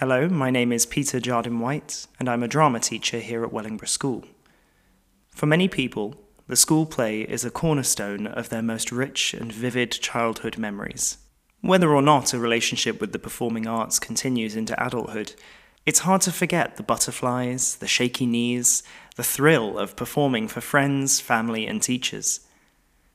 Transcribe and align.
Hello, 0.00 0.28
my 0.28 0.50
name 0.50 0.72
is 0.72 0.84
Peter 0.84 1.18
Jardine 1.20 1.58
White, 1.58 2.06
and 2.20 2.28
I'm 2.28 2.42
a 2.42 2.48
drama 2.48 2.80
teacher 2.80 3.18
here 3.18 3.42
at 3.42 3.50
Wellingborough 3.50 3.88
School. 3.88 4.24
For 5.30 5.46
many 5.46 5.68
people, 5.68 6.16
the 6.48 6.54
school 6.54 6.84
play 6.84 7.22
is 7.22 7.46
a 7.46 7.50
cornerstone 7.50 8.26
of 8.26 8.50
their 8.50 8.60
most 8.60 8.92
rich 8.92 9.32
and 9.32 9.50
vivid 9.50 9.90
childhood 9.90 10.58
memories. 10.58 11.16
Whether 11.62 11.88
or 11.94 12.02
not 12.02 12.34
a 12.34 12.38
relationship 12.38 13.00
with 13.00 13.12
the 13.12 13.18
performing 13.18 13.66
arts 13.66 13.98
continues 13.98 14.54
into 14.54 14.78
adulthood, 14.78 15.32
it's 15.86 16.00
hard 16.00 16.20
to 16.22 16.30
forget 16.30 16.76
the 16.76 16.82
butterflies, 16.82 17.76
the 17.76 17.88
shaky 17.88 18.26
knees, 18.26 18.82
the 19.14 19.24
thrill 19.24 19.78
of 19.78 19.96
performing 19.96 20.46
for 20.46 20.60
friends, 20.60 21.20
family, 21.20 21.66
and 21.66 21.80
teachers. 21.80 22.40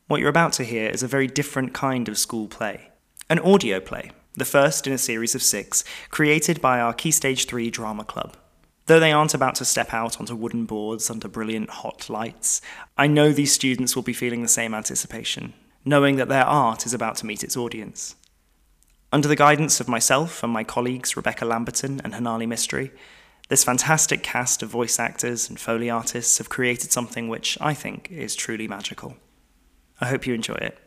What 0.08 0.20
you're 0.20 0.30
about 0.30 0.54
to 0.54 0.64
hear 0.64 0.90
is 0.90 1.04
a 1.04 1.08
very 1.08 1.28
different 1.28 1.76
kind 1.76 2.10
of 2.10 2.18
school 2.18 2.48
play 2.48 2.90
an 3.30 3.38
audio 3.38 3.80
play, 3.80 4.10
the 4.36 4.46
first 4.46 4.88
in 4.88 4.94
a 4.94 4.98
series 4.98 5.36
of 5.36 5.44
six, 5.44 5.84
created 6.10 6.62
by 6.62 6.80
our 6.80 6.94
Key 6.94 7.12
Stage 7.12 7.46
3 7.46 7.70
Drama 7.70 8.06
Club. 8.06 8.38
Though 8.86 9.00
they 9.00 9.12
aren't 9.12 9.34
about 9.34 9.56
to 9.56 9.66
step 9.66 9.94
out 9.94 10.20
onto 10.20 10.36
wooden 10.36 10.66
boards 10.66 11.10
under 11.10 11.28
brilliant 11.28 11.70
hot 11.70 12.10
lights, 12.10 12.62
I 12.98 13.08
know 13.08 13.32
these 13.32 13.54
students 13.54 13.96
will 13.96 14.04
be 14.04 14.14
feeling 14.14 14.42
the 14.42 14.48
same 14.48 14.74
anticipation, 14.74 15.54
knowing 15.86 16.16
that 16.16 16.30
their 16.30 16.46
art 16.46 16.86
is 16.86 16.94
about 16.94 17.18
to 17.18 17.26
meet 17.26 17.44
its 17.44 17.58
audience. 17.58 18.16
Under 19.14 19.28
the 19.28 19.36
guidance 19.36 19.80
of 19.80 19.90
myself 19.90 20.42
and 20.44 20.52
my 20.52 20.64
colleagues 20.64 21.18
Rebecca 21.18 21.46
Lamberton 21.46 22.00
and 22.04 22.14
Hanali 22.14 22.48
Mystery, 22.48 22.92
this 23.50 23.66
fantastic 23.66 24.24
cast 24.24 24.64
of 24.64 24.70
voice 24.70 24.98
actors 24.98 25.50
and 25.50 25.60
Foley 25.60 25.90
artists 25.90 26.38
have 26.38 26.48
created 26.48 26.94
something 26.94 27.28
which 27.28 27.58
I 27.60 27.74
think 27.74 28.10
is 28.10 28.34
truly 28.34 28.68
magical. 28.68 29.18
I 30.00 30.08
hope 30.08 30.26
you 30.26 30.34
enjoy 30.34 30.56
it. 30.56 30.78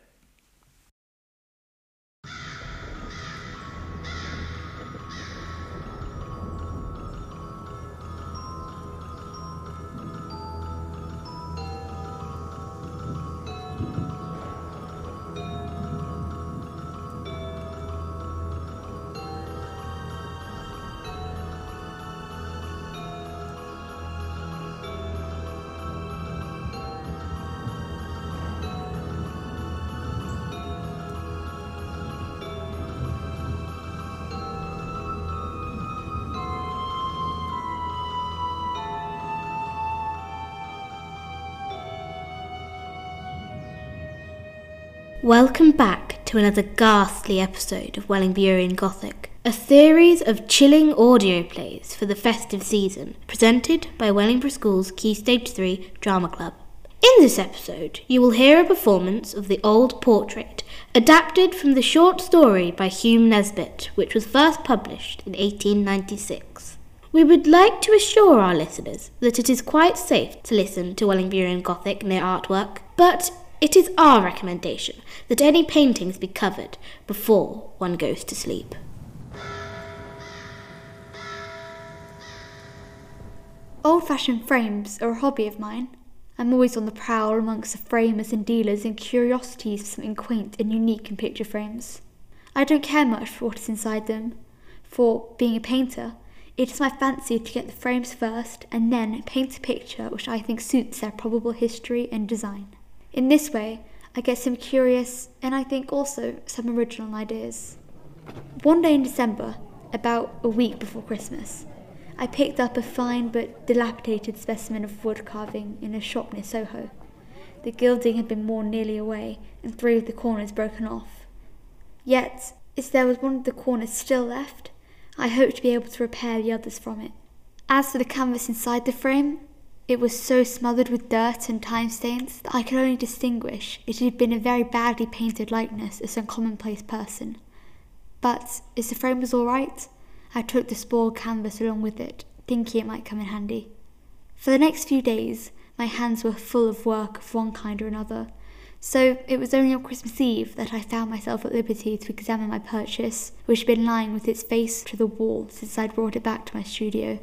Welcome 45.25 45.71
back 45.71 46.23
to 46.25 46.37
another 46.37 46.61
ghastly 46.61 47.39
episode 47.39 47.97
of 47.97 48.05
Wellingburian 48.05 48.75
Gothic, 48.75 49.31
a 49.43 49.51
series 49.51 50.21
of 50.21 50.47
chilling 50.47 50.93
audio 50.93 51.41
plays 51.41 51.95
for 51.95 52.05
the 52.05 52.13
festive 52.13 52.61
season, 52.61 53.15
presented 53.25 53.87
by 53.97 54.11
Wellingborough 54.11 54.51
School's 54.51 54.91
Key 54.91 55.15
Stage 55.15 55.49
3 55.51 55.93
Drama 55.99 56.29
Club. 56.29 56.53
In 57.01 57.23
this 57.23 57.39
episode, 57.39 58.01
you 58.07 58.21
will 58.21 58.37
hear 58.37 58.61
a 58.61 58.67
performance 58.67 59.33
of 59.33 59.47
The 59.47 59.59
Old 59.63 59.99
Portrait, 59.99 60.63
adapted 60.93 61.55
from 61.55 61.73
the 61.73 61.81
short 61.81 62.21
story 62.21 62.69
by 62.69 62.87
Hume 62.87 63.27
Nisbet, 63.27 63.89
which 63.95 64.13
was 64.13 64.27
first 64.27 64.63
published 64.63 65.23
in 65.25 65.31
1896. 65.31 66.77
We 67.11 67.23
would 67.23 67.47
like 67.47 67.81
to 67.81 67.93
assure 67.93 68.39
our 68.39 68.53
listeners 68.53 69.09
that 69.21 69.39
it 69.39 69.49
is 69.49 69.63
quite 69.63 69.97
safe 69.97 70.43
to 70.43 70.53
listen 70.53 70.93
to 70.97 71.05
Wellingburian 71.07 71.63
Gothic 71.63 72.01
their 72.01 72.21
artwork, 72.21 72.77
but 72.95 73.31
it 73.61 73.75
is 73.75 73.89
our 73.97 74.23
recommendation 74.23 75.01
that 75.27 75.41
any 75.41 75.63
paintings 75.63 76.17
be 76.17 76.27
covered 76.27 76.77
before 77.07 77.71
one 77.77 77.95
goes 77.95 78.23
to 78.25 78.35
sleep. 78.35 78.75
Old 83.83 84.07
fashioned 84.07 84.47
frames 84.47 84.99
are 85.01 85.11
a 85.11 85.19
hobby 85.19 85.47
of 85.47 85.59
mine. 85.59 85.89
I'm 86.37 86.51
always 86.51 86.75
on 86.75 86.85
the 86.85 86.91
prowl 86.91 87.37
amongst 87.37 87.71
the 87.71 87.77
framers 87.77 88.33
and 88.33 88.45
dealers 88.45 88.83
in 88.83 88.95
curiosities 88.95 89.81
for 89.81 89.87
something 89.87 90.15
quaint 90.15 90.55
and 90.59 90.73
unique 90.73 91.09
in 91.09 91.17
picture 91.17 91.45
frames. 91.45 92.01
I 92.55 92.63
don't 92.63 92.83
care 92.83 93.05
much 93.05 93.29
for 93.29 93.45
what 93.45 93.59
is 93.59 93.69
inside 93.69 94.07
them, 94.07 94.33
for, 94.83 95.35
being 95.37 95.55
a 95.55 95.59
painter, 95.59 96.13
it 96.57 96.71
is 96.71 96.79
my 96.79 96.89
fancy 96.89 97.37
to 97.37 97.51
get 97.51 97.67
the 97.67 97.73
frames 97.73 98.13
first 98.13 98.65
and 98.71 98.91
then 98.91 99.21
paint 99.23 99.57
a 99.57 99.61
picture 99.61 100.09
which 100.09 100.29
I 100.29 100.39
think 100.39 100.61
suits 100.61 101.01
their 101.01 101.11
probable 101.11 101.51
history 101.51 102.07
and 102.11 102.29
design. 102.29 102.74
In 103.15 103.29
this 103.29 103.51
way, 103.51 103.79
I 104.13 104.19
get 104.19 104.37
some 104.39 104.57
curious 104.57 105.29
and 105.41 105.55
I 105.55 105.63
think 105.63 105.93
also 105.93 106.35
some 106.45 106.77
original 106.77 107.15
ideas. 107.15 107.77
One 108.63 108.81
day 108.81 108.93
in 108.93 109.03
December, 109.03 109.55
about 109.93 110.37
a 110.43 110.49
week 110.49 110.79
before 110.79 111.01
Christmas, 111.01 111.65
I 112.17 112.27
picked 112.27 112.59
up 112.59 112.75
a 112.75 112.81
fine 112.81 113.29
but 113.29 113.67
dilapidated 113.67 114.37
specimen 114.37 114.83
of 114.83 115.05
wood 115.05 115.23
carving 115.23 115.77
in 115.81 115.95
a 115.95 116.01
shop 116.01 116.33
near 116.33 116.43
Soho. 116.43 116.89
The 117.63 117.71
gilding 117.71 118.17
had 118.17 118.27
been 118.27 118.47
worn 118.47 118.69
nearly 118.69 118.97
away 118.97 119.39
and 119.63 119.73
three 119.73 119.97
of 119.97 120.07
the 120.07 120.13
corners 120.13 120.51
broken 120.51 120.85
off. 120.85 121.25
Yet, 122.03 122.51
as 122.77 122.89
there 122.89 123.07
was 123.07 123.19
one 123.19 123.37
of 123.37 123.43
the 123.45 123.53
corners 123.53 123.91
still 123.91 124.25
left, 124.25 124.71
I 125.17 125.29
hoped 125.29 125.55
to 125.55 125.61
be 125.61 125.73
able 125.73 125.87
to 125.87 126.03
repair 126.03 126.41
the 126.41 126.51
others 126.51 126.77
from 126.77 126.99
it. 126.99 127.13
As 127.69 127.93
for 127.93 127.97
the 127.97 128.03
canvas 128.03 128.49
inside 128.49 128.83
the 128.83 128.91
frame, 128.91 129.39
it 129.87 129.99
was 129.99 130.19
so 130.19 130.43
smothered 130.43 130.89
with 130.89 131.09
dirt 131.09 131.47
and 131.47 131.61
time 131.61 131.89
stains 131.89 132.41
that 132.41 132.55
I 132.55 132.63
could 132.63 132.79
only 132.79 132.97
distinguish 132.97 133.79
it 133.85 133.99
had 133.99 134.17
been 134.17 134.33
a 134.33 134.39
very 134.39 134.63
badly 134.63 135.05
painted 135.05 135.51
likeness 135.51 136.01
of 136.01 136.09
some 136.09 136.25
commonplace 136.25 136.81
person. 136.81 137.37
But 138.19 138.61
as 138.75 138.89
the 138.89 138.95
frame 138.95 139.21
was 139.21 139.33
all 139.33 139.45
right, 139.45 139.87
I 140.33 140.41
took 140.41 140.67
the 140.67 140.75
spoiled 140.75 141.15
canvas 141.15 141.61
along 141.61 141.81
with 141.83 141.99
it, 141.99 142.25
thinking 142.47 142.81
it 142.81 142.87
might 142.87 143.05
come 143.05 143.19
in 143.19 143.27
handy. 143.27 143.69
For 144.35 144.49
the 144.49 144.57
next 144.57 144.87
few 144.87 145.01
days, 145.01 145.51
my 145.77 145.85
hands 145.85 146.23
were 146.23 146.33
full 146.33 146.67
of 146.67 146.85
work 146.85 147.19
of 147.19 147.33
one 147.33 147.51
kind 147.51 147.81
or 147.81 147.87
another, 147.87 148.27
so 148.79 149.17
it 149.27 149.39
was 149.39 149.53
only 149.53 149.73
on 149.73 149.83
Christmas 149.83 150.19
Eve 150.19 150.55
that 150.55 150.73
I 150.73 150.81
found 150.81 151.09
myself 151.09 151.45
at 151.45 151.53
liberty 151.53 151.97
to 151.97 152.11
examine 152.11 152.49
my 152.49 152.59
purchase, 152.59 153.31
which 153.45 153.59
had 153.59 153.67
been 153.67 153.85
lying 153.85 154.13
with 154.13 154.27
its 154.27 154.43
face 154.43 154.83
to 154.83 154.97
the 154.97 155.07
wall 155.07 155.47
since 155.49 155.77
I'd 155.77 155.95
brought 155.95 156.15
it 156.15 156.23
back 156.23 156.45
to 156.47 156.55
my 156.55 156.63
studio. 156.63 157.19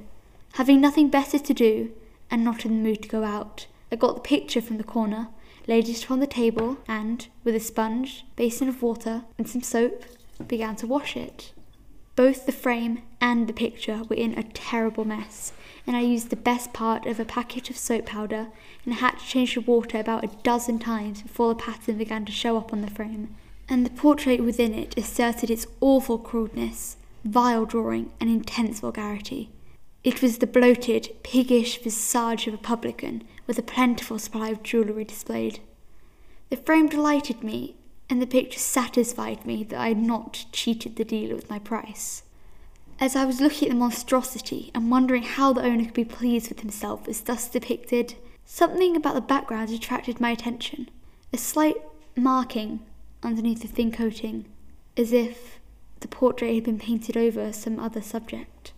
Having 0.54 0.80
nothing 0.80 1.08
better 1.08 1.38
to 1.38 1.54
do, 1.54 1.92
and 2.32 2.42
not 2.42 2.64
in 2.64 2.72
the 2.72 2.88
mood 2.88 3.02
to 3.02 3.08
go 3.08 3.22
out. 3.22 3.66
I 3.92 3.96
got 3.96 4.14
the 4.14 4.20
picture 4.22 4.62
from 4.62 4.78
the 4.78 4.84
corner, 4.84 5.28
laid 5.68 5.88
it 5.88 6.10
on 6.10 6.18
the 6.18 6.26
table, 6.26 6.78
and, 6.88 7.28
with 7.44 7.54
a 7.54 7.60
sponge, 7.60 8.24
basin 8.34 8.68
of 8.68 8.82
water, 8.82 9.22
and 9.38 9.48
some 9.48 9.62
soap, 9.62 10.04
began 10.48 10.74
to 10.76 10.86
wash 10.86 11.16
it. 11.16 11.52
Both 12.16 12.46
the 12.46 12.52
frame 12.52 13.02
and 13.20 13.46
the 13.46 13.52
picture 13.52 14.02
were 14.08 14.16
in 14.16 14.36
a 14.36 14.42
terrible 14.42 15.04
mess, 15.04 15.52
and 15.86 15.94
I 15.94 16.00
used 16.00 16.30
the 16.30 16.36
best 16.36 16.72
part 16.72 17.06
of 17.06 17.20
a 17.20 17.24
packet 17.24 17.70
of 17.70 17.76
soap 17.76 18.06
powder 18.06 18.48
and 18.84 18.94
had 18.94 19.18
to 19.18 19.24
change 19.24 19.54
the 19.54 19.60
water 19.60 20.00
about 20.00 20.24
a 20.24 20.42
dozen 20.42 20.78
times 20.78 21.22
before 21.22 21.54
the 21.54 21.62
pattern 21.62 21.98
began 21.98 22.24
to 22.24 22.32
show 22.32 22.56
up 22.56 22.72
on 22.72 22.80
the 22.80 22.90
frame. 22.90 23.34
And 23.68 23.86
the 23.86 23.90
portrait 23.90 24.42
within 24.42 24.74
it 24.74 24.96
asserted 24.98 25.50
its 25.50 25.66
awful 25.80 26.18
crudeness, 26.18 26.96
vile 27.24 27.64
drawing, 27.64 28.10
and 28.20 28.28
intense 28.28 28.80
vulgarity. 28.80 29.50
It 30.04 30.20
was 30.20 30.38
the 30.38 30.48
bloated, 30.48 31.10
piggish 31.22 31.80
visage 31.80 32.48
of 32.48 32.54
a 32.54 32.58
publican, 32.58 33.22
with 33.46 33.58
a 33.58 33.62
plentiful 33.62 34.18
supply 34.18 34.48
of 34.48 34.64
jewellery 34.64 35.04
displayed. 35.04 35.60
The 36.50 36.56
frame 36.56 36.88
delighted 36.88 37.44
me, 37.44 37.76
and 38.10 38.20
the 38.20 38.26
picture 38.26 38.58
satisfied 38.58 39.46
me 39.46 39.62
that 39.64 39.78
I 39.78 39.88
had 39.88 40.02
not 40.02 40.46
cheated 40.50 40.96
the 40.96 41.04
dealer 41.04 41.36
with 41.36 41.48
my 41.48 41.60
price. 41.60 42.24
As 42.98 43.14
I 43.14 43.24
was 43.24 43.40
looking 43.40 43.68
at 43.68 43.74
the 43.74 43.78
monstrosity 43.78 44.70
and 44.74 44.90
wondering 44.90 45.22
how 45.22 45.52
the 45.52 45.62
owner 45.62 45.84
could 45.84 45.94
be 45.94 46.04
pleased 46.04 46.48
with 46.48 46.60
himself 46.60 47.06
as 47.08 47.20
thus 47.20 47.48
depicted, 47.48 48.14
something 48.44 48.96
about 48.96 49.14
the 49.14 49.20
background 49.20 49.70
attracted 49.70 50.20
my 50.20 50.30
attention. 50.30 50.90
A 51.32 51.38
slight 51.38 51.76
marking 52.16 52.80
underneath 53.22 53.62
the 53.62 53.68
thin 53.68 53.92
coating, 53.92 54.46
as 54.96 55.12
if 55.12 55.60
the 56.00 56.08
portrait 56.08 56.54
had 56.54 56.64
been 56.64 56.78
painted 56.78 57.16
over 57.16 57.52
some 57.52 57.78
other 57.78 58.02
subject. 58.02 58.72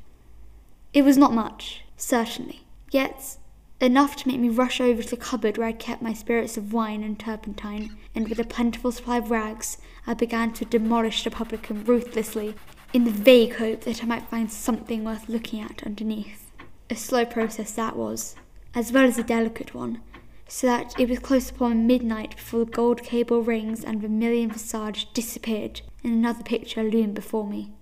It 0.94 1.05
was 1.05 1.19
not 1.19 1.32
much, 1.35 1.82
certainly, 1.96 2.61
yet 2.93 3.37
enough 3.81 4.14
to 4.14 4.29
make 4.29 4.38
me 4.38 4.49
rush 4.49 4.81
over 4.81 5.02
to 5.02 5.11
the 5.11 5.17
cupboard 5.17 5.58
where 5.58 5.67
I 5.67 5.73
kept 5.73 6.02
my 6.02 6.12
spirits 6.12 6.56
of 6.56 6.73
wine 6.73 7.02
and 7.02 7.19
turpentine, 7.19 7.96
and 8.14 8.29
with 8.29 8.38
a 8.38 8.44
plentiful 8.44 8.93
supply 8.93 9.17
of 9.17 9.29
rags, 9.29 9.79
I 10.06 10.14
began 10.14 10.52
to 10.52 10.64
demolish 10.64 11.25
the 11.25 11.32
publican 11.32 11.82
ruthlessly, 11.85 12.55
in 12.93 13.02
the 13.02 13.11
vague 13.11 13.56
hope 13.56 13.81
that 13.81 14.05
I 14.05 14.06
might 14.06 14.29
find 14.29 14.49
something 14.49 15.02
worth 15.02 15.29
looking 15.29 15.61
at 15.61 15.82
underneath. 15.82 16.52
A 16.88 16.94
slow 16.94 17.25
process 17.25 17.73
that 17.73 17.96
was, 17.96 18.37
as 18.73 18.93
well 18.93 19.05
as 19.05 19.19
a 19.19 19.25
delicate 19.25 19.75
one, 19.75 20.00
so 20.46 20.69
that 20.69 20.94
it 20.96 21.08
was 21.08 21.19
close 21.19 21.50
upon 21.50 21.88
midnight 21.88 22.37
before 22.37 22.64
the 22.64 22.70
gold 22.70 23.02
cable 23.02 23.43
rings 23.43 23.82
and 23.82 24.00
vermilion 24.00 24.52
visage 24.52 25.12
disappeared, 25.12 25.81
and 26.05 26.12
another 26.12 26.44
picture 26.44 26.85
loomed 26.85 27.14
before 27.14 27.49
me. 27.49 27.73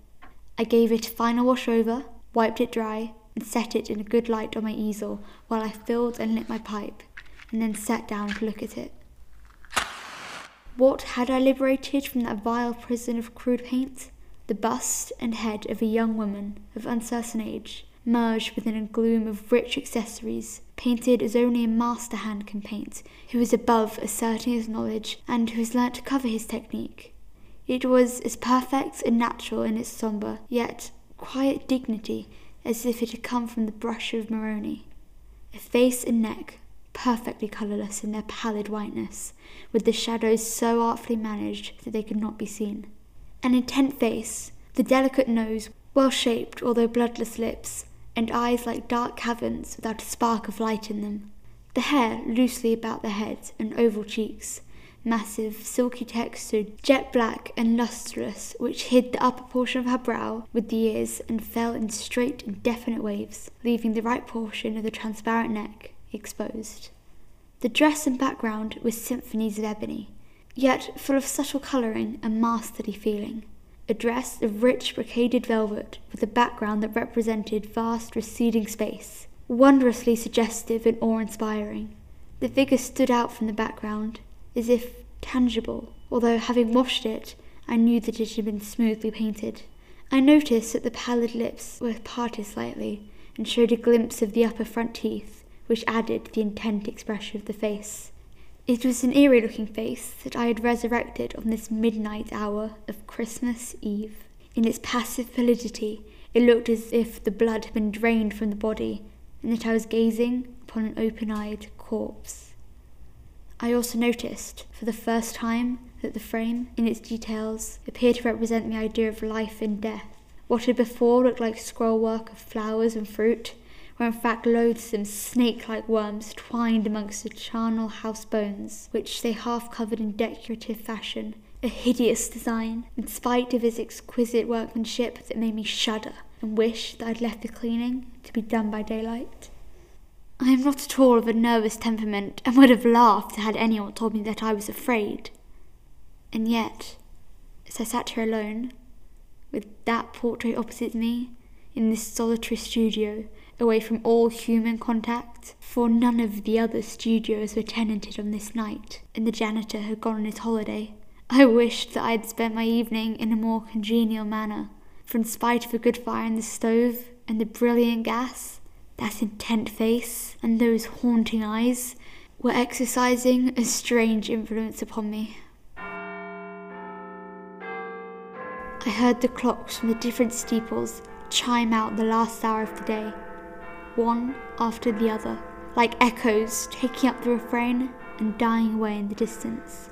I 0.57 0.65
gave 0.65 0.91
it 0.91 1.09
a 1.09 1.11
final 1.11 1.45
wash 1.45 1.69
over, 1.69 2.05
wiped 2.35 2.61
it 2.61 2.73
dry, 2.73 3.13
and 3.35 3.45
set 3.45 3.75
it 3.75 3.91
in 3.91 4.01
a 4.01 4.05
good 4.05 4.29
light 4.29 4.57
on 4.57 4.65
my 4.65 4.73
easel 4.73 5.21
while 5.49 5.63
I 5.63 5.71
filled 5.71 6.21
and 6.21 6.35
lit 6.35 6.49
my 6.49 6.59
pipe, 6.59 7.03
and 7.51 7.61
then 7.61 7.75
sat 7.75 8.07
down 8.09 8.29
to 8.31 8.45
look 8.45 8.63
at 8.63 8.77
it. 8.77 8.93
What 10.77 11.03
had 11.03 11.31
I 11.31 11.39
liberated 11.39 12.07
from 12.07 12.23
that 12.23 12.43
vile 12.43 12.75
prison 12.75 13.19
of 13.19 13.35
crude 13.35 13.65
paint? 13.65 14.11
The 14.47 14.55
bust 14.55 15.13
and 15.21 15.35
head 15.35 15.71
of 15.71 15.83
a 15.83 15.87
young 15.87 16.17
woman 16.17 16.59
of 16.75 16.87
uncertain 16.87 17.41
age, 17.41 17.87
merged 18.05 18.57
within 18.57 18.77
a 18.77 18.83
gloom 18.83 19.27
of 19.27 19.53
rich 19.53 19.79
accessories, 19.79 20.63
painted 20.77 21.23
as 21.23 21.37
only 21.37 21.65
a 21.65 21.69
master 21.69 22.17
hand 22.17 22.47
can 22.47 22.63
paint, 22.63 23.03
who 23.31 23.39
is 23.39 23.53
above 23.53 23.99
asserting 23.99 24.55
his 24.55 24.69
knowledge 24.69 25.21
and 25.29 25.51
who 25.51 25.59
has 25.59 25.75
learnt 25.75 25.95
to 25.95 26.03
cover 26.03 26.27
his 26.27 26.47
technique. 26.47 27.15
It 27.67 27.85
was 27.85 28.21
as 28.21 28.37
perfect 28.37 29.03
and 29.07 29.19
natural 29.19 29.63
in 29.63 29.77
its 29.77 29.89
sombre, 29.89 30.41
yet 30.49 30.91
quiet 31.23 31.69
dignity 31.69 32.29
as 32.65 32.85
if 32.85 33.01
it 33.01 33.13
had 33.13 33.23
come 33.23 33.47
from 33.47 33.65
the 33.65 33.73
brush 33.73 34.13
of 34.13 34.29
Moroni. 34.29 34.85
A 35.55 35.59
face 35.59 36.03
and 36.03 36.21
neck 36.21 36.59
perfectly 36.93 37.47
colourless 37.47 38.03
in 38.03 38.11
their 38.11 38.23
pallid 38.23 38.69
whiteness, 38.69 39.33
with 39.73 39.85
the 39.85 39.93
shadows 39.93 40.45
so 40.45 40.83
artfully 40.83 41.15
managed 41.17 41.85
that 41.85 41.93
they 41.93 42.03
could 42.03 42.17
not 42.17 42.39
be 42.39 42.45
seen. 42.45 42.87
An 43.41 43.55
intent 43.55 44.01
face, 44.01 44.51
the 44.75 44.83
delicate 44.83 45.29
nose, 45.29 45.71
well 45.95 46.11
shaped 46.11 46.61
although 46.61 46.89
bloodless 46.89 47.39
lips, 47.39 47.87
and 48.17 48.31
eyes 48.33 48.67
like 48.67 48.89
dark 48.89 49.17
caverns 49.17 49.77
without 49.77 50.03
a 50.03 50.05
spark 50.05 50.49
of 50.49 50.59
light 50.59 50.91
in 50.91 51.03
them. 51.03 51.31
The 51.75 51.83
hair 51.83 52.21
loosely 52.27 52.73
about 52.73 53.03
the 53.03 53.11
head 53.11 53.53
and 53.61 53.79
oval 53.79 54.05
cheeks, 54.05 54.61
massive, 55.05 55.55
silky 55.57 56.05
textured, 56.05 56.83
jet 56.83 57.13
black 57.13 57.51
and 57.57 57.77
lustrous, 57.77 58.55
which 58.59 58.85
hid 58.85 59.13
the 59.13 59.23
upper 59.23 59.43
portion 59.45 59.81
of 59.81 59.87
her 59.87 59.99
brow 59.99 60.47
with 60.53 60.69
the 60.69 60.77
ears 60.77 61.21
and 61.29 61.45
fell 61.45 61.75
in 61.75 61.89
straight 61.89 62.43
and 62.45 62.63
definite 62.63 63.03
waves, 63.03 63.51
leaving 63.65 63.95
the 63.95 64.03
right 64.03 64.27
portion 64.27 64.77
of 64.77 64.83
the 64.83 64.91
transparent 64.91 65.51
neck 65.51 65.93
exposed. 66.13 66.91
The 67.61 67.69
dress 67.69 68.07
and 68.07 68.19
background 68.19 68.79
were 68.83 68.91
symphonies 68.91 69.59
of 69.59 69.65
ebony, 69.65 70.11
yet 70.55 70.99
full 70.99 71.17
of 71.17 71.25
subtle 71.25 71.61
colouring 71.61 72.19
and 72.23 72.41
masterly 72.41 72.93
feeling. 72.93 73.45
A 73.89 73.95
dress 73.95 74.41
of 74.43 74.63
rich 74.63 74.95
brocaded 74.95 75.47
velvet 75.47 75.99
with 76.11 76.23
a 76.23 76.27
background 76.27 76.83
that 76.83 76.95
represented 76.95 77.67
vast 77.67 78.15
receding 78.15 78.67
space, 78.67 79.27
wondrously 79.49 80.17
suggestive 80.17 80.87
and 80.87 80.99
awe 81.01 81.19
inspiring. 81.19 81.95
The 82.41 82.49
figure 82.49 82.79
stood 82.79 83.11
out 83.11 83.33
from 83.33 83.47
the 83.47 83.53
background, 83.53 84.21
as 84.55 84.69
if 84.69 85.05
tangible, 85.21 85.93
although 86.11 86.39
having 86.39 86.73
washed 86.73 87.07
it, 87.07 87.35
I 87.67 87.77
knew 87.77 88.01
that 88.01 88.21
it 88.21 88.37
had 88.37 88.45
been 88.45 88.61
smoothly 88.61 89.11
painted. 89.11 89.63
I 90.11 90.21
noticed 90.21 90.73
that 90.73 90.83
the 90.83 90.91
pallid 90.91 91.35
lips 91.35 91.79
were 91.81 91.95
parted 92.05 92.45
slightly 92.47 93.09
and 93.37 93.49
showed 93.49 93.73
a 93.73 93.77
glimpse 93.77 94.21
of 94.21 94.33
the 94.33 94.45
upper 94.45 94.65
front 94.65 94.95
teeth, 94.95 95.45
which 95.67 95.85
added 95.87 96.27
to 96.27 96.33
the 96.33 96.43
intent 96.43 96.87
expression 96.87 97.41
of 97.41 97.47
the 97.47 97.53
face. 97.53 98.13
It 98.67 98.85
was 98.85 99.03
an 99.03 99.17
eerie 99.17 99.41
looking 99.41 99.67
face 99.67 100.15
that 100.23 100.37
I 100.37 100.47
had 100.47 100.63
resurrected 100.63 101.35
on 101.37 101.51
this 101.51 101.71
midnight 101.71 102.33
hour 102.33 102.73
of 102.87 103.07
Christmas 103.07 103.75
Eve. 103.81 104.25
In 104.55 104.67
its 104.67 104.79
passive 104.83 105.35
pallidity, 105.35 106.05
it 106.35 106.43
looked 106.43 106.69
as 106.69 106.93
if 106.93 107.25
the 107.25 107.31
blood 107.31 107.65
had 107.65 107.75
been 107.75 107.91
drained 107.91 108.35
from 108.35 108.51
the 108.51 108.57
body, 108.57 109.03
and 109.43 109.53
that 109.53 109.67
I 109.67 109.73
was 109.73 109.87
gazing 109.87 110.55
upon 110.63 110.85
an 110.85 110.99
open 110.99 111.31
eyed 111.31 111.67
corpse. 111.79 112.52
I 113.65 113.73
also 113.73 113.97
noticed, 113.97 114.67
for 114.73 114.87
the 114.87 114.93
first 114.93 115.37
time, 115.37 115.79
that 116.03 116.15
the 116.15 116.21
frame, 116.21 116.69
in 116.77 116.89
its 116.89 116.99
details, 116.99 117.79
appeared 117.87 118.17
to 118.17 118.25
represent 118.25 118.69
the 118.69 118.77
idea 118.77 119.09
of 119.09 119.23
life 119.23 119.63
and 119.63 119.81
death. 119.81 120.19
What 120.49 120.65
had 120.65 120.75
before 120.75 121.23
looked 121.23 121.39
like 121.39 121.55
scrollwork 121.55 122.33
of 122.33 122.39
flowers 122.39 122.97
and 122.97 123.09
fruit 123.09 123.55
were 123.99 124.07
in 124.07 124.13
fact 124.13 124.47
loathsome 124.47 125.05
snake-like 125.05 125.89
worms 125.89 126.35
twined 126.35 126.89
amongst 126.89 127.23
the 127.23 127.29
charnel 127.29 127.87
house 127.87 128.25
bones, 128.25 128.89
which 128.91 129.23
they 129.23 129.31
half 129.31 129.71
covered 129.71 130.01
in 130.01 130.17
decorative 130.17 130.81
fashion. 130.81 131.37
A 131.63 131.69
hideous 131.69 132.29
design, 132.29 132.87
in 132.97 133.07
spite 133.07 133.55
of 133.55 133.63
its 133.63 133.79
exquisite 133.79 134.49
workmanship 134.49 135.25
that 135.29 135.37
made 135.37 135.55
me 135.55 135.63
shudder 135.63 136.15
and 136.41 136.59
wish 136.59 136.97
that 136.97 137.07
I'd 137.07 137.21
left 137.21 137.43
the 137.43 137.49
cleaning 137.49 138.07
to 138.25 138.33
be 138.33 138.43
done 138.43 138.73
by 138.73 138.83
daylight. 138.83 139.51
I 140.45 140.51
am 140.51 140.65
not 140.65 140.83
at 140.83 140.99
all 140.99 141.19
of 141.19 141.29
a 141.29 141.33
nervous 141.33 141.77
temperament 141.77 142.43
and 142.45 142.57
would 142.57 142.69
have 142.69 142.85
laughed 142.85 143.37
had 143.37 143.55
anyone 143.55 143.93
told 143.93 144.13
me 144.13 144.23
that 144.25 144.43
I 144.43 144.53
was 144.53 144.69
afraid. 144.69 145.31
And 146.33 146.49
yet, 146.49 146.97
as 147.69 147.81
I 147.81 147.85
sat 147.85 148.11
here 148.11 148.25
alone, 148.25 148.73
with 149.53 149.67
that 149.85 150.13
portrait 150.13 150.57
opposite 150.57 150.97
me, 150.97 151.31
in 151.77 151.91
this 151.91 152.03
solitary 152.03 152.57
studio, 152.57 153.25
away 153.61 153.79
from 153.79 154.01
all 154.03 154.31
human 154.31 154.79
contact, 154.79 155.55
for 155.61 155.89
none 155.89 156.19
of 156.19 156.43
the 156.43 156.59
other 156.59 156.83
studios 156.83 157.55
were 157.55 157.63
tenanted 157.63 158.19
on 158.19 158.33
this 158.33 158.53
night, 158.53 159.01
and 159.15 159.25
the 159.25 159.31
janitor 159.31 159.79
had 159.79 160.01
gone 160.01 160.17
on 160.17 160.25
his 160.25 160.39
holiday, 160.39 160.93
I 161.31 161.47
wished 161.47 161.95
that 161.95 162.03
I 162.03 162.11
had 162.11 162.27
spent 162.27 162.53
my 162.53 162.65
evening 162.65 163.15
in 163.15 163.31
a 163.31 163.37
more 163.37 163.63
congenial 163.71 164.25
manner, 164.25 164.71
for 165.05 165.19
in 165.19 165.25
spite 165.25 165.67
of 165.67 165.75
a 165.75 165.79
good 165.79 165.99
fire 165.99 166.27
in 166.27 166.35
the 166.35 166.43
stove 166.43 167.11
and 167.29 167.41
the 167.41 167.47
brilliant 167.47 168.03
gas, 168.03 168.59
that 169.03 169.21
intent 169.21 169.69
face 169.69 170.37
and 170.45 170.61
those 170.61 170.85
haunting 170.85 171.43
eyes 171.43 171.97
were 172.39 172.53
exercising 172.53 173.53
a 173.59 173.65
strange 173.65 174.31
influence 174.31 174.81
upon 174.81 175.11
me. 175.11 175.37
I 178.87 178.91
heard 178.91 179.21
the 179.21 179.27
clocks 179.27 179.79
from 179.79 179.89
the 179.89 179.97
different 179.97 180.33
steeples 180.33 181.03
chime 181.31 181.73
out 181.73 181.97
the 181.97 182.05
last 182.05 182.45
hour 182.45 182.63
of 182.63 182.79
the 182.79 182.85
day, 182.85 183.13
one 183.97 184.37
after 184.61 184.93
the 184.93 185.11
other, 185.11 185.37
like 185.75 186.01
echoes 186.01 186.69
taking 186.71 187.11
up 187.11 187.21
the 187.25 187.31
refrain 187.31 187.91
and 188.21 188.39
dying 188.39 188.75
away 188.75 188.99
in 188.99 189.09
the 189.09 189.17
distance. 189.17 189.91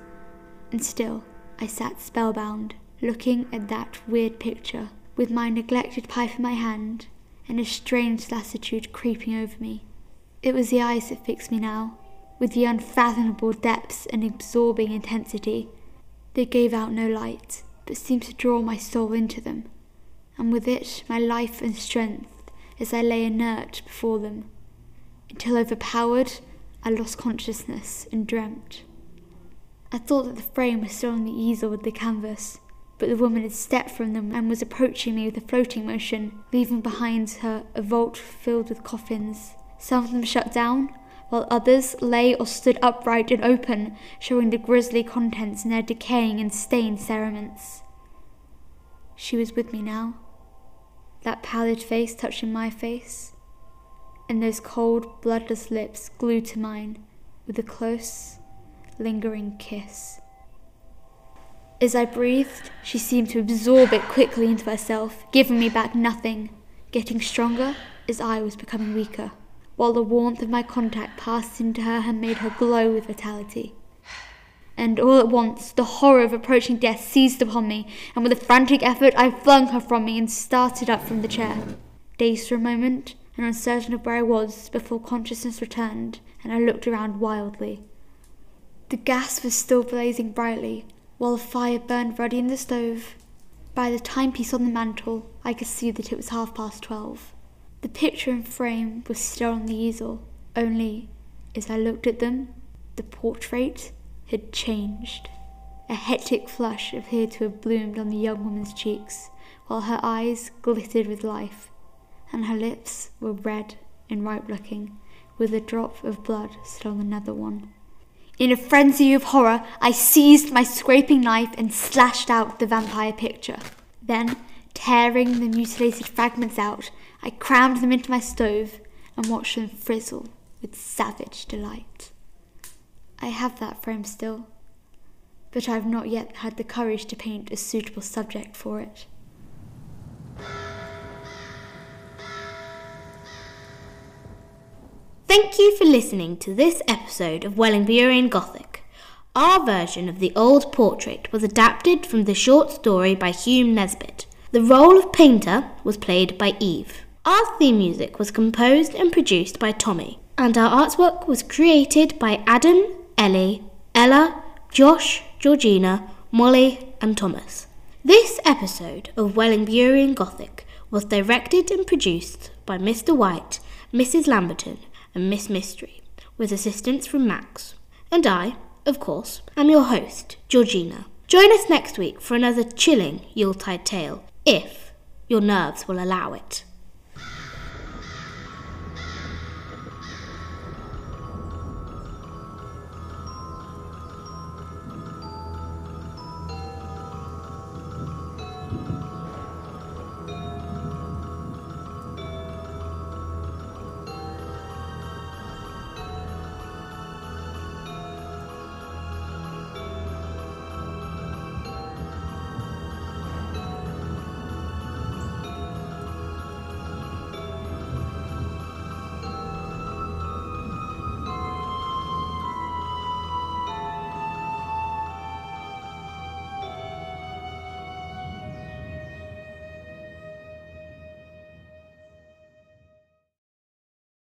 And 0.71 0.85
still 0.85 1.25
I 1.59 1.67
sat 1.67 2.01
spellbound, 2.01 2.77
looking 3.03 3.49
at 3.53 3.67
that 3.69 3.99
weird 4.06 4.39
picture, 4.39 4.91
with 5.17 5.33
my 5.33 5.49
neglected 5.49 6.09
pipe 6.09 6.37
in 6.37 6.43
my 6.43 6.53
hand 6.53 7.09
and 7.49 7.59
a 7.59 7.65
strange 7.65 8.31
lassitude 8.31 8.93
creeping 8.93 9.35
over 9.35 9.57
me. 9.59 9.83
It 10.43 10.55
was 10.55 10.71
the 10.71 10.83
eyes 10.83 11.09
that 11.09 11.25
fixed 11.25 11.51
me 11.51 11.59
now, 11.59 11.99
with 12.39 12.53
the 12.53 12.65
unfathomable 12.65 13.53
depths 13.53 14.07
and 14.07 14.25
absorbing 14.25 14.93
intensity. 14.93 15.69
They 16.35 16.47
gave 16.47 16.73
out 16.73 16.93
no 16.93 17.09
light, 17.09 17.63
but 17.87 17.97
seemed 17.97 18.23
to 18.23 18.35
draw 18.35 18.63
my 18.63 18.77
soul 18.77 19.13
into 19.13 19.41
them, 19.41 19.65
and 20.39 20.53
with 20.53 20.67
it 20.67 21.05
my 21.09 21.19
life 21.19 21.61
and 21.61 21.77
strength 21.77 22.31
as 22.79 22.95
I 22.95 23.03
lay 23.03 23.25
inert 23.25 23.82
before 23.85 24.19
them, 24.19 24.49
until 25.29 25.59
overpowered, 25.59 26.41
I 26.82 26.91
lost 26.91 27.19
consciousness 27.19 28.09
and 28.11 28.27
dreamt. 28.27 28.85
I 29.93 29.99
thought 29.99 30.23
that 30.25 30.37
the 30.37 30.43
frame 30.43 30.81
was 30.81 30.93
still 30.93 31.11
on 31.11 31.25
the 31.25 31.32
easel 31.32 31.69
with 31.69 31.82
the 31.82 31.93
canvas, 31.93 32.59
but 33.01 33.09
the 33.09 33.17
woman 33.17 33.43
had 33.43 33.53
stepped 33.53 33.91
from 33.91 34.13
them 34.13 34.33
and 34.35 34.49
was 34.49 34.61
approaching 34.61 35.15
me 35.15 35.25
with 35.25 35.37
a 35.39 35.41
floating 35.41 35.87
motion, 35.87 36.39
leaving 36.53 36.83
behind 36.83 37.31
her 37.41 37.65
a 37.75 37.81
vault 37.81 38.17
filled 38.17 38.69
with 38.69 38.85
coffins. 38.85 39.55
Some 39.79 40.05
of 40.05 40.13
them 40.13 40.23
shut 40.23 40.53
down, 40.53 40.91
while 41.31 41.49
others 41.51 41.97
lay 42.03 42.35
or 42.35 42.47
stood 42.47 42.79
upright 42.83 43.31
and 43.31 43.43
open, 43.43 43.97
showing 44.19 44.51
the 44.51 44.59
grisly 44.59 45.03
contents 45.03 45.65
in 45.65 45.71
their 45.71 45.83
decaying 45.83 46.41
and 46.41 46.53
stained 46.53 47.01
cerements. 47.01 47.83
She 49.17 49.39
was 49.39 49.55
with 49.55 49.73
me 49.73 49.81
now, 49.81 50.15
that 51.23 51.43
pallid 51.43 51.83
face 51.83 52.15
touching 52.15 52.53
my 52.53 52.69
face, 52.69 53.33
and 54.29 54.43
those 54.43 54.61
cold, 54.61 55.23
bloodless 55.23 55.71
lips 55.71 56.11
glued 56.19 56.45
to 56.47 56.59
mine 56.59 57.03
with 57.47 57.59
a 57.59 57.63
close, 57.63 58.39
lingering 58.99 59.57
kiss. 59.59 60.19
As 61.82 61.94
I 61.94 62.05
breathed, 62.05 62.70
she 62.82 62.99
seemed 62.99 63.31
to 63.31 63.41
absorb 63.41 63.94
it 63.94 64.03
quickly 64.03 64.46
into 64.46 64.69
herself, 64.69 65.25
giving 65.32 65.58
me 65.58 65.70
back 65.70 65.94
nothing, 65.94 66.51
getting 66.93 67.22
stronger 67.22 67.75
as 68.06 68.20
I 68.20 68.43
was 68.43 68.55
becoming 68.55 68.93
weaker, 68.93 69.32
while 69.77 69.94
the 69.94 70.03
warmth 70.03 70.43
of 70.43 70.51
my 70.51 70.63
contact 70.63 71.19
passed 71.19 71.58
into 71.58 71.81
her 71.81 72.03
and 72.05 72.20
made 72.20 72.39
her 72.39 72.55
glow 72.58 72.93
with 72.93 73.06
vitality. 73.06 73.75
And 74.77 75.01
all 75.01 75.19
at 75.19 75.29
once, 75.29 75.72
the 75.72 75.84
horror 75.84 76.22
of 76.22 76.34
approaching 76.34 76.77
death 76.77 77.01
seized 77.01 77.41
upon 77.41 77.67
me, 77.67 77.87
and 78.15 78.22
with 78.22 78.32
a 78.32 78.37
frantic 78.37 78.82
effort, 78.82 79.15
I 79.17 79.31
flung 79.31 79.69
her 79.69 79.81
from 79.81 80.05
me 80.05 80.19
and 80.19 80.31
started 80.31 80.91
up 80.91 81.03
from 81.03 81.22
the 81.22 81.29
chair, 81.29 81.56
dazed 82.19 82.46
for 82.46 82.56
a 82.56 82.58
moment 82.58 83.15
and 83.39 83.46
uncertain 83.46 83.94
of 83.94 84.05
where 84.05 84.17
I 84.17 84.22
was 84.22 84.69
before 84.69 85.01
consciousness 85.01 85.63
returned, 85.63 86.20
and 86.44 86.53
I 86.53 86.58
looked 86.58 86.87
around 86.87 87.20
wildly. 87.20 87.82
The 88.91 88.99
gas 88.99 89.43
was 89.43 89.55
still 89.55 89.82
blazing 89.82 90.32
brightly, 90.32 90.84
while 91.20 91.32
the 91.32 91.43
fire 91.43 91.79
burned 91.79 92.19
ruddy 92.19 92.39
in 92.39 92.46
the 92.46 92.56
stove. 92.56 93.15
By 93.74 93.91
the 93.91 94.00
timepiece 94.00 94.55
on 94.55 94.65
the 94.65 94.70
mantel, 94.70 95.31
I 95.44 95.53
could 95.53 95.67
see 95.67 95.91
that 95.91 96.10
it 96.10 96.17
was 96.17 96.31
half 96.31 96.55
past 96.55 96.84
twelve. 96.84 97.34
The 97.82 97.91
picture 97.91 98.31
and 98.31 98.48
frame 98.48 99.05
was 99.06 99.19
still 99.19 99.53
on 99.53 99.67
the 99.67 99.77
easel, 99.77 100.27
only, 100.56 101.10
as 101.55 101.69
I 101.69 101.77
looked 101.77 102.06
at 102.06 102.20
them, 102.20 102.48
the 102.96 103.03
portrait 103.03 103.93
had 104.31 104.50
changed. 104.50 105.29
A 105.91 105.94
hectic 105.94 106.48
flush 106.48 106.94
appeared 106.94 107.32
to 107.32 107.44
have 107.44 107.60
bloomed 107.60 107.98
on 107.98 108.08
the 108.08 108.17
young 108.17 108.43
woman's 108.43 108.72
cheeks, 108.72 109.29
while 109.67 109.82
her 109.82 110.00
eyes 110.03 110.50
glittered 110.62 111.06
with 111.06 111.22
life, 111.22 111.69
and 112.32 112.46
her 112.46 112.56
lips 112.56 113.10
were 113.20 113.34
red 113.34 113.74
and 114.08 114.24
ripe 114.24 114.48
looking, 114.48 114.96
with 115.36 115.53
a 115.53 115.60
drop 115.60 116.03
of 116.03 116.24
blood 116.24 116.56
still 116.65 116.93
on 116.93 117.00
another 117.00 117.34
one. 117.34 117.74
In 118.41 118.51
a 118.51 118.56
frenzy 118.56 119.13
of 119.13 119.25
horror, 119.25 119.63
I 119.82 119.93
seized 119.93 120.51
my 120.51 120.63
scraping 120.63 121.20
knife 121.20 121.51
and 121.59 121.75
slashed 121.75 122.31
out 122.31 122.59
the 122.59 122.67
vampire 122.67 123.13
picture. 123.13 123.59
Then, 124.03 124.35
tearing 124.73 125.41
the 125.41 125.49
mutilated 125.51 126.09
fragments 126.09 126.59
out, 126.59 126.91
I 127.23 127.29
crammed 127.29 127.82
them 127.82 127.93
into 127.93 128.11
my 128.11 128.19
stove 128.19 128.81
and 129.15 129.27
watched 129.27 129.56
them 129.56 129.69
frizzle 129.69 130.31
with 130.63 130.75
savage 130.75 131.44
delight. 131.44 132.13
I 133.19 133.27
have 133.27 133.61
that 133.61 133.82
frame 133.82 134.05
still, 134.05 134.47
but 135.51 135.69
I 135.69 135.75
have 135.75 135.85
not 135.85 136.09
yet 136.09 136.37
had 136.37 136.56
the 136.56 136.65
courage 136.65 137.05
to 137.06 137.17
paint 137.17 137.53
a 137.53 137.59
suitable 137.59 138.01
subject 138.01 138.56
for 138.56 138.81
it. 138.81 139.05
Thank 145.31 145.60
you 145.60 145.77
for 145.77 145.84
listening 145.84 146.39
to 146.39 146.53
this 146.56 146.82
episode 146.89 147.44
of 147.44 147.55
Wellingburian 147.55 148.31
Gothic. 148.31 148.82
Our 149.37 149.65
version 149.65 150.08
of 150.08 150.19
the 150.19 150.32
old 150.34 150.72
portrait 150.72 151.29
was 151.31 151.44
adapted 151.44 152.05
from 152.05 152.25
the 152.25 152.34
short 152.34 152.72
story 152.72 153.15
by 153.15 153.31
Hume 153.31 153.72
Nisbet. 153.72 154.27
The 154.51 154.60
role 154.60 154.99
of 154.99 155.13
painter 155.13 155.70
was 155.84 155.96
played 155.96 156.37
by 156.37 156.56
Eve. 156.58 157.03
Our 157.25 157.56
theme 157.58 157.79
music 157.79 158.19
was 158.19 158.32
composed 158.32 158.96
and 158.96 159.13
produced 159.13 159.60
by 159.60 159.70
Tommy, 159.70 160.19
and 160.37 160.58
our 160.58 160.84
artwork 160.84 161.29
was 161.29 161.44
created 161.44 162.19
by 162.19 162.43
Adam, 162.44 162.82
Ellie, 163.17 163.63
Ella, 163.94 164.43
Josh, 164.72 165.22
Georgina, 165.39 166.10
Molly, 166.32 166.93
and 167.01 167.17
Thomas. 167.17 167.69
This 168.05 168.41
episode 168.44 169.10
of 169.17 169.34
Wellingburian 169.34 170.17
Gothic 170.17 170.67
was 170.91 171.05
directed 171.05 171.70
and 171.70 171.87
produced 171.87 172.51
by 172.67 172.79
Mr. 172.79 173.17
White, 173.17 173.60
Mrs. 173.94 174.27
Lamberton, 174.27 174.79
and 175.14 175.29
Miss 175.29 175.48
Mystery, 175.50 176.02
with 176.36 176.52
assistance 176.52 177.06
from 177.06 177.26
Max. 177.26 177.74
And 178.10 178.26
I, 178.26 178.56
of 178.86 179.00
course, 179.00 179.43
am 179.56 179.70
your 179.70 179.84
host, 179.84 180.36
Georgina. 180.48 181.06
Join 181.26 181.52
us 181.52 181.69
next 181.69 181.98
week 181.98 182.20
for 182.20 182.34
another 182.34 182.64
chilling 182.64 183.20
Yuletide 183.34 183.86
tale, 183.86 184.24
if 184.44 184.93
your 185.29 185.40
nerves 185.40 185.86
will 185.86 186.02
allow 186.02 186.32
it. 186.32 186.64